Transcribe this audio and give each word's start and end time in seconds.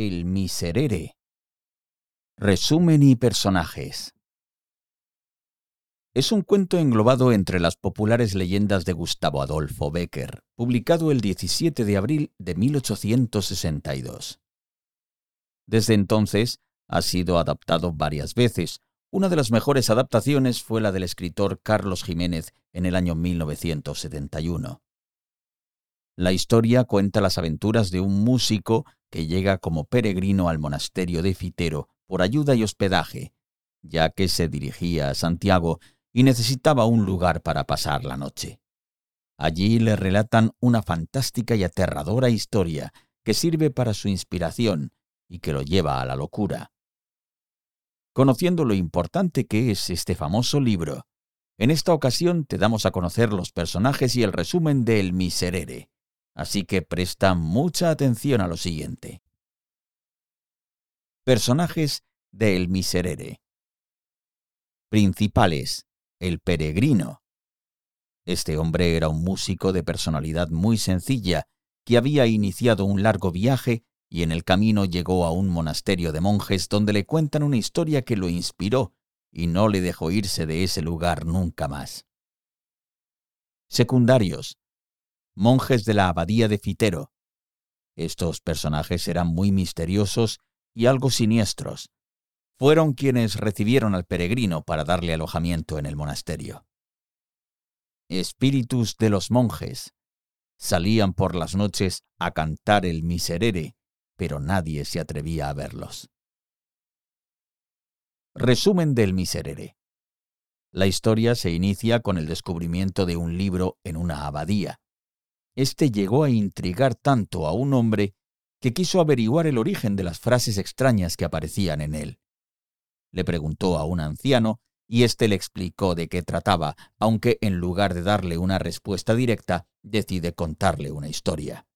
El 0.00 0.24
Miserere. 0.26 1.16
Resumen 2.36 3.02
y 3.02 3.16
personajes. 3.16 4.14
Es 6.14 6.30
un 6.30 6.42
cuento 6.42 6.78
englobado 6.78 7.32
entre 7.32 7.58
las 7.58 7.74
populares 7.74 8.36
leyendas 8.36 8.84
de 8.84 8.92
Gustavo 8.92 9.42
Adolfo 9.42 9.90
Becker, 9.90 10.44
publicado 10.54 11.10
el 11.10 11.20
17 11.20 11.84
de 11.84 11.96
abril 11.96 12.32
de 12.38 12.54
1862. 12.54 14.38
Desde 15.66 15.94
entonces 15.94 16.60
ha 16.86 17.02
sido 17.02 17.40
adaptado 17.40 17.92
varias 17.92 18.36
veces. 18.36 18.82
Una 19.10 19.28
de 19.28 19.34
las 19.34 19.50
mejores 19.50 19.90
adaptaciones 19.90 20.62
fue 20.62 20.80
la 20.80 20.92
del 20.92 21.02
escritor 21.02 21.60
Carlos 21.60 22.04
Jiménez 22.04 22.52
en 22.72 22.86
el 22.86 22.94
año 22.94 23.16
1971. 23.16 24.80
La 26.14 26.32
historia 26.32 26.82
cuenta 26.84 27.20
las 27.20 27.38
aventuras 27.38 27.90
de 27.90 28.00
un 28.00 28.24
músico 28.24 28.84
que 29.10 29.26
llega 29.26 29.58
como 29.58 29.84
peregrino 29.84 30.48
al 30.48 30.58
monasterio 30.58 31.22
de 31.22 31.34
Fitero 31.34 31.88
por 32.06 32.22
ayuda 32.22 32.54
y 32.54 32.62
hospedaje, 32.62 33.32
ya 33.82 34.10
que 34.10 34.28
se 34.28 34.48
dirigía 34.48 35.10
a 35.10 35.14
Santiago 35.14 35.80
y 36.12 36.22
necesitaba 36.22 36.86
un 36.86 37.04
lugar 37.04 37.42
para 37.42 37.64
pasar 37.64 38.04
la 38.04 38.16
noche. 38.16 38.60
Allí 39.36 39.78
le 39.78 39.94
relatan 39.94 40.52
una 40.60 40.82
fantástica 40.82 41.54
y 41.54 41.64
aterradora 41.64 42.28
historia 42.28 42.92
que 43.24 43.34
sirve 43.34 43.70
para 43.70 43.94
su 43.94 44.08
inspiración 44.08 44.92
y 45.28 45.38
que 45.38 45.52
lo 45.52 45.62
lleva 45.62 46.00
a 46.00 46.06
la 46.06 46.16
locura. 46.16 46.72
Conociendo 48.12 48.64
lo 48.64 48.74
importante 48.74 49.46
que 49.46 49.70
es 49.70 49.90
este 49.90 50.14
famoso 50.16 50.60
libro, 50.60 51.06
en 51.56 51.70
esta 51.70 51.92
ocasión 51.92 52.46
te 52.46 52.58
damos 52.58 52.86
a 52.86 52.90
conocer 52.90 53.32
los 53.32 53.52
personajes 53.52 54.16
y 54.16 54.22
el 54.22 54.32
resumen 54.32 54.84
de 54.84 55.00
El 55.00 55.12
Miserere, 55.12 55.88
así 56.38 56.62
que 56.62 56.82
presta 56.82 57.34
mucha 57.34 57.90
atención 57.90 58.40
a 58.40 58.46
lo 58.46 58.56
siguiente. 58.56 59.22
Personajes 61.24 62.04
de 62.30 62.56
El 62.56 62.68
Miserere. 62.68 63.40
Principales 64.88 65.84
el 66.20 66.38
peregrino. 66.40 67.22
Este 68.24 68.56
hombre 68.56 68.96
era 68.96 69.08
un 69.08 69.22
músico 69.22 69.72
de 69.72 69.82
personalidad 69.82 70.48
muy 70.48 70.78
sencilla, 70.78 71.44
que 71.84 71.96
había 71.96 72.26
iniciado 72.26 72.84
un 72.84 73.02
largo 73.02 73.32
viaje 73.32 73.82
y 74.08 74.22
en 74.22 74.30
el 74.30 74.44
camino 74.44 74.84
llegó 74.84 75.24
a 75.24 75.32
un 75.32 75.48
monasterio 75.48 76.12
de 76.12 76.20
monjes 76.20 76.68
donde 76.68 76.92
le 76.92 77.04
cuentan 77.04 77.42
una 77.42 77.56
historia 77.56 78.02
que 78.02 78.16
lo 78.16 78.28
inspiró 78.28 78.94
y 79.32 79.48
no 79.48 79.68
le 79.68 79.80
dejó 79.80 80.12
irse 80.12 80.46
de 80.46 80.62
ese 80.62 80.82
lugar 80.82 81.26
nunca 81.26 81.66
más. 81.66 82.06
Secundarios. 83.68 84.56
Monjes 85.40 85.84
de 85.84 85.94
la 85.94 86.08
abadía 86.08 86.48
de 86.48 86.58
Fitero. 86.58 87.12
Estos 87.94 88.40
personajes 88.40 89.06
eran 89.06 89.28
muy 89.28 89.52
misteriosos 89.52 90.40
y 90.74 90.86
algo 90.86 91.12
siniestros, 91.12 91.92
fueron 92.58 92.92
quienes 92.92 93.36
recibieron 93.36 93.94
al 93.94 94.04
peregrino 94.04 94.64
para 94.64 94.82
darle 94.82 95.14
alojamiento 95.14 95.78
en 95.78 95.86
el 95.86 95.94
monasterio. 95.94 96.66
Espíritus 98.08 98.96
de 98.96 99.10
los 99.10 99.30
monjes 99.30 99.94
salían 100.58 101.14
por 101.14 101.36
las 101.36 101.54
noches 101.54 102.02
a 102.18 102.32
cantar 102.32 102.84
el 102.84 103.04
miserere, 103.04 103.76
pero 104.16 104.40
nadie 104.40 104.84
se 104.84 104.98
atrevía 104.98 105.50
a 105.50 105.52
verlos. 105.52 106.10
Resumen 108.34 108.96
del 108.96 109.14
miserere. 109.14 109.76
La 110.72 110.88
historia 110.88 111.36
se 111.36 111.52
inicia 111.52 112.00
con 112.00 112.18
el 112.18 112.26
descubrimiento 112.26 113.06
de 113.06 113.16
un 113.16 113.38
libro 113.38 113.78
en 113.84 113.96
una 113.96 114.26
abadía. 114.26 114.80
Este 115.58 115.90
llegó 115.90 116.22
a 116.22 116.30
intrigar 116.30 116.94
tanto 116.94 117.46
a 117.46 117.52
un 117.52 117.74
hombre 117.74 118.14
que 118.60 118.72
quiso 118.72 119.00
averiguar 119.00 119.46
el 119.46 119.58
origen 119.58 119.96
de 119.96 120.04
las 120.04 120.20
frases 120.20 120.56
extrañas 120.56 121.16
que 121.16 121.24
aparecían 121.24 121.80
en 121.80 121.94
él 121.94 122.20
le 123.10 123.24
preguntó 123.24 123.78
a 123.78 123.84
un 123.84 124.00
anciano 124.00 124.60
y 124.86 125.02
éste 125.02 125.28
le 125.28 125.34
explicó 125.34 125.94
de 125.94 126.08
qué 126.08 126.22
trataba, 126.22 126.76
aunque 126.98 127.38
en 127.40 127.58
lugar 127.58 127.94
de 127.94 128.02
darle 128.02 128.38
una 128.38 128.58
respuesta 128.58 129.14
directa, 129.14 129.66
decide 129.82 130.34
contarle 130.34 130.90
una 130.90 131.08
historia. 131.08 131.66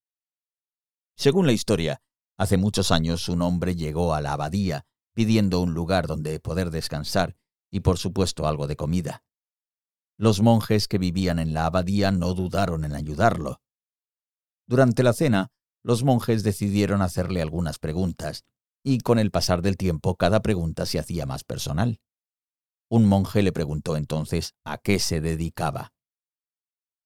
Según 1.17 1.47
la 1.47 1.53
historia, 1.53 2.01
hace 2.39 2.57
muchos 2.57 2.91
años 2.91 3.29
un 3.29 3.43
hombre 3.43 3.77
llegó 3.77 4.15
a 4.15 4.21
la 4.21 4.33
abadía 4.33 4.87
pidiendo 5.15 5.61
un 5.61 5.75
lugar 5.75 6.07
donde 6.07 6.41
poder 6.41 6.71
descansar 6.71 7.37
y 7.71 7.81
por 7.81 7.99
supuesto 7.99 8.47
algo 8.47 8.67
de 8.67 8.77
comida. 8.77 9.25
Los 10.17 10.41
monjes 10.41 10.89
que 10.89 10.99
vivían 10.99 11.39
en 11.39 11.53
la 11.53 11.67
abadía 11.67 12.13
no 12.13 12.33
dudaron 12.33 12.85
en 12.85 12.95
ayudarlo. 12.95 13.61
Durante 14.67 15.03
la 15.03 15.13
cena, 15.13 15.51
los 15.83 16.05
monjes 16.05 16.43
decidieron 16.43 17.03
hacerle 17.03 17.43
algunas 17.43 17.79
preguntas, 17.79 18.45
y 18.85 18.99
con 18.99 19.19
el 19.19 19.31
pasar 19.31 19.63
del 19.63 19.77
tiempo 19.77 20.17
cada 20.17 20.41
pregunta 20.43 20.87
se 20.87 20.99
hacía 20.99 21.27
más 21.27 21.45
personal. 21.45 22.01
Un 22.89 23.07
monje 23.07 23.43
le 23.43 23.53
preguntó 23.53 23.97
entonces 23.97 24.55
a 24.65 24.79
qué 24.79 24.99
se 24.99 25.21
dedicaba. 25.21 25.93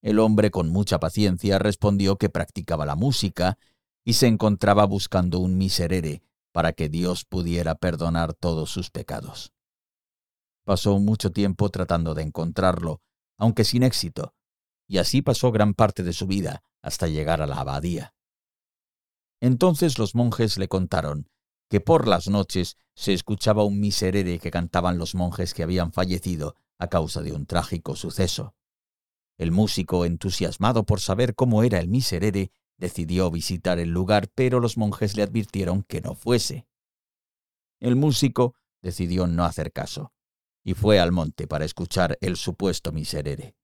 El 0.03 0.19
hombre 0.19 0.51
con 0.51 0.69
mucha 0.69 0.99
paciencia 0.99 1.59
respondió 1.59 2.17
que 2.17 2.29
practicaba 2.29 2.87
la 2.87 2.97
música 2.97 3.59
y 4.05 4.15
se 4.15 4.27
encontraba 4.27 4.85
buscando 4.85 5.39
un 5.39 5.59
miserere 5.59 6.23
para 6.53 6.73
que 6.73 6.89
Dios 6.89 7.25
pudiera 7.25 7.75
perdonar 7.75 8.35
todos 8.35 8.71
sus 8.71 8.91
pecados. 8.91 9.53
Pasó 10.65 10.99
mucho 10.99 11.31
tiempo 11.33 11.71
tratando 11.71 12.15
de 12.15 12.23
encontrarlo, 12.23 13.01
aunque 13.37 13.65
sin 13.65 13.83
éxito, 13.83 14.35
y 14.89 14.99
así 14.99 15.23
pasó 15.23 15.53
gran 15.53 15.75
parte 15.75 16.03
de 16.03 16.13
su 16.13 16.27
vida 16.27 16.63
hasta 16.87 17.09
llegar 17.09 17.43
a 17.43 17.49
la 17.49 17.57
abadía. 17.57 18.15
Entonces 19.41 19.99
los 19.99 20.15
monjes 20.15 20.57
le 20.57 20.69
contaron 20.69 21.29
que 21.69 21.81
por 21.81 22.07
las 22.07 22.29
noches 22.29 22.77
se 22.95 23.13
escuchaba 23.13 23.65
un 23.65 23.81
miserere 23.81 24.39
que 24.39 24.53
cantaban 24.53 24.97
los 24.97 25.17
monjes 25.17 25.53
que 25.53 25.65
habían 25.65 25.93
fallecido 25.93 26.55
a 26.79 26.87
causa 26.87 27.23
de 27.23 27.33
un 27.33 27.45
trágico 27.45 27.97
suceso. 27.97 28.55
El 29.37 29.51
músico, 29.51 30.05
entusiasmado 30.05 30.87
por 30.87 31.01
saber 31.01 31.35
cómo 31.35 31.65
era 31.65 31.81
el 31.81 31.89
miserere, 31.89 32.53
decidió 32.79 33.33
visitar 33.33 33.81
el 33.81 33.91
lugar, 33.91 34.29
pero 34.33 34.61
los 34.61 34.77
monjes 34.77 35.17
le 35.17 35.25
advirtieron 35.25 35.83
que 35.83 36.01
no 36.01 36.15
fuese. 36.15 36.69
El 37.81 37.97
músico 37.97 38.55
decidió 38.81 39.27
no 39.27 39.45
hacer 39.45 39.73
caso, 39.73 40.13
y 40.63 40.75
fue 40.75 41.01
al 41.01 41.11
monte 41.11 41.49
para 41.49 41.65
escuchar 41.65 42.17
el 42.21 42.37
supuesto 42.37 42.93
miserere. 42.93 43.57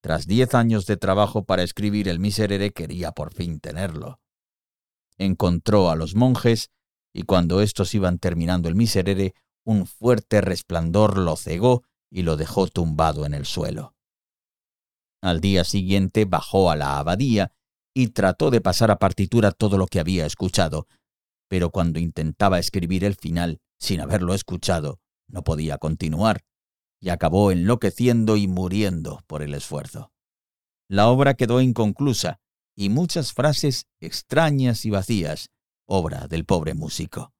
Tras 0.00 0.26
diez 0.26 0.54
años 0.54 0.86
de 0.86 0.96
trabajo 0.96 1.44
para 1.44 1.62
escribir 1.62 2.08
el 2.08 2.20
miserere, 2.20 2.72
quería 2.72 3.12
por 3.12 3.34
fin 3.34 3.60
tenerlo. 3.60 4.20
Encontró 5.16 5.90
a 5.90 5.96
los 5.96 6.14
monjes 6.14 6.70
y 7.12 7.22
cuando 7.22 7.60
estos 7.60 7.94
iban 7.94 8.18
terminando 8.18 8.68
el 8.68 8.76
miserere, 8.76 9.34
un 9.64 9.86
fuerte 9.86 10.40
resplandor 10.40 11.18
lo 11.18 11.36
cegó 11.36 11.82
y 12.10 12.22
lo 12.22 12.36
dejó 12.36 12.68
tumbado 12.68 13.26
en 13.26 13.34
el 13.34 13.44
suelo. 13.44 13.94
Al 15.20 15.40
día 15.40 15.64
siguiente 15.64 16.24
bajó 16.24 16.70
a 16.70 16.76
la 16.76 16.98
abadía 16.98 17.52
y 17.92 18.08
trató 18.08 18.50
de 18.50 18.60
pasar 18.60 18.92
a 18.92 18.98
partitura 18.98 19.50
todo 19.50 19.76
lo 19.76 19.86
que 19.86 19.98
había 19.98 20.24
escuchado, 20.26 20.86
pero 21.48 21.70
cuando 21.70 21.98
intentaba 21.98 22.60
escribir 22.60 23.04
el 23.04 23.16
final, 23.16 23.60
sin 23.78 24.00
haberlo 24.00 24.34
escuchado, 24.34 25.00
no 25.26 25.42
podía 25.42 25.78
continuar, 25.78 26.42
y 27.00 27.10
acabó 27.10 27.52
enloqueciendo 27.52 28.36
y 28.36 28.48
muriendo 28.48 29.22
por 29.26 29.42
el 29.42 29.54
esfuerzo. 29.54 30.12
La 30.88 31.08
obra 31.08 31.34
quedó 31.34 31.60
inconclusa, 31.60 32.40
y 32.74 32.88
muchas 32.90 33.32
frases 33.32 33.86
extrañas 34.00 34.84
y 34.84 34.90
vacías 34.90 35.50
obra 35.88 36.28
del 36.28 36.44
pobre 36.44 36.74
músico. 36.74 37.32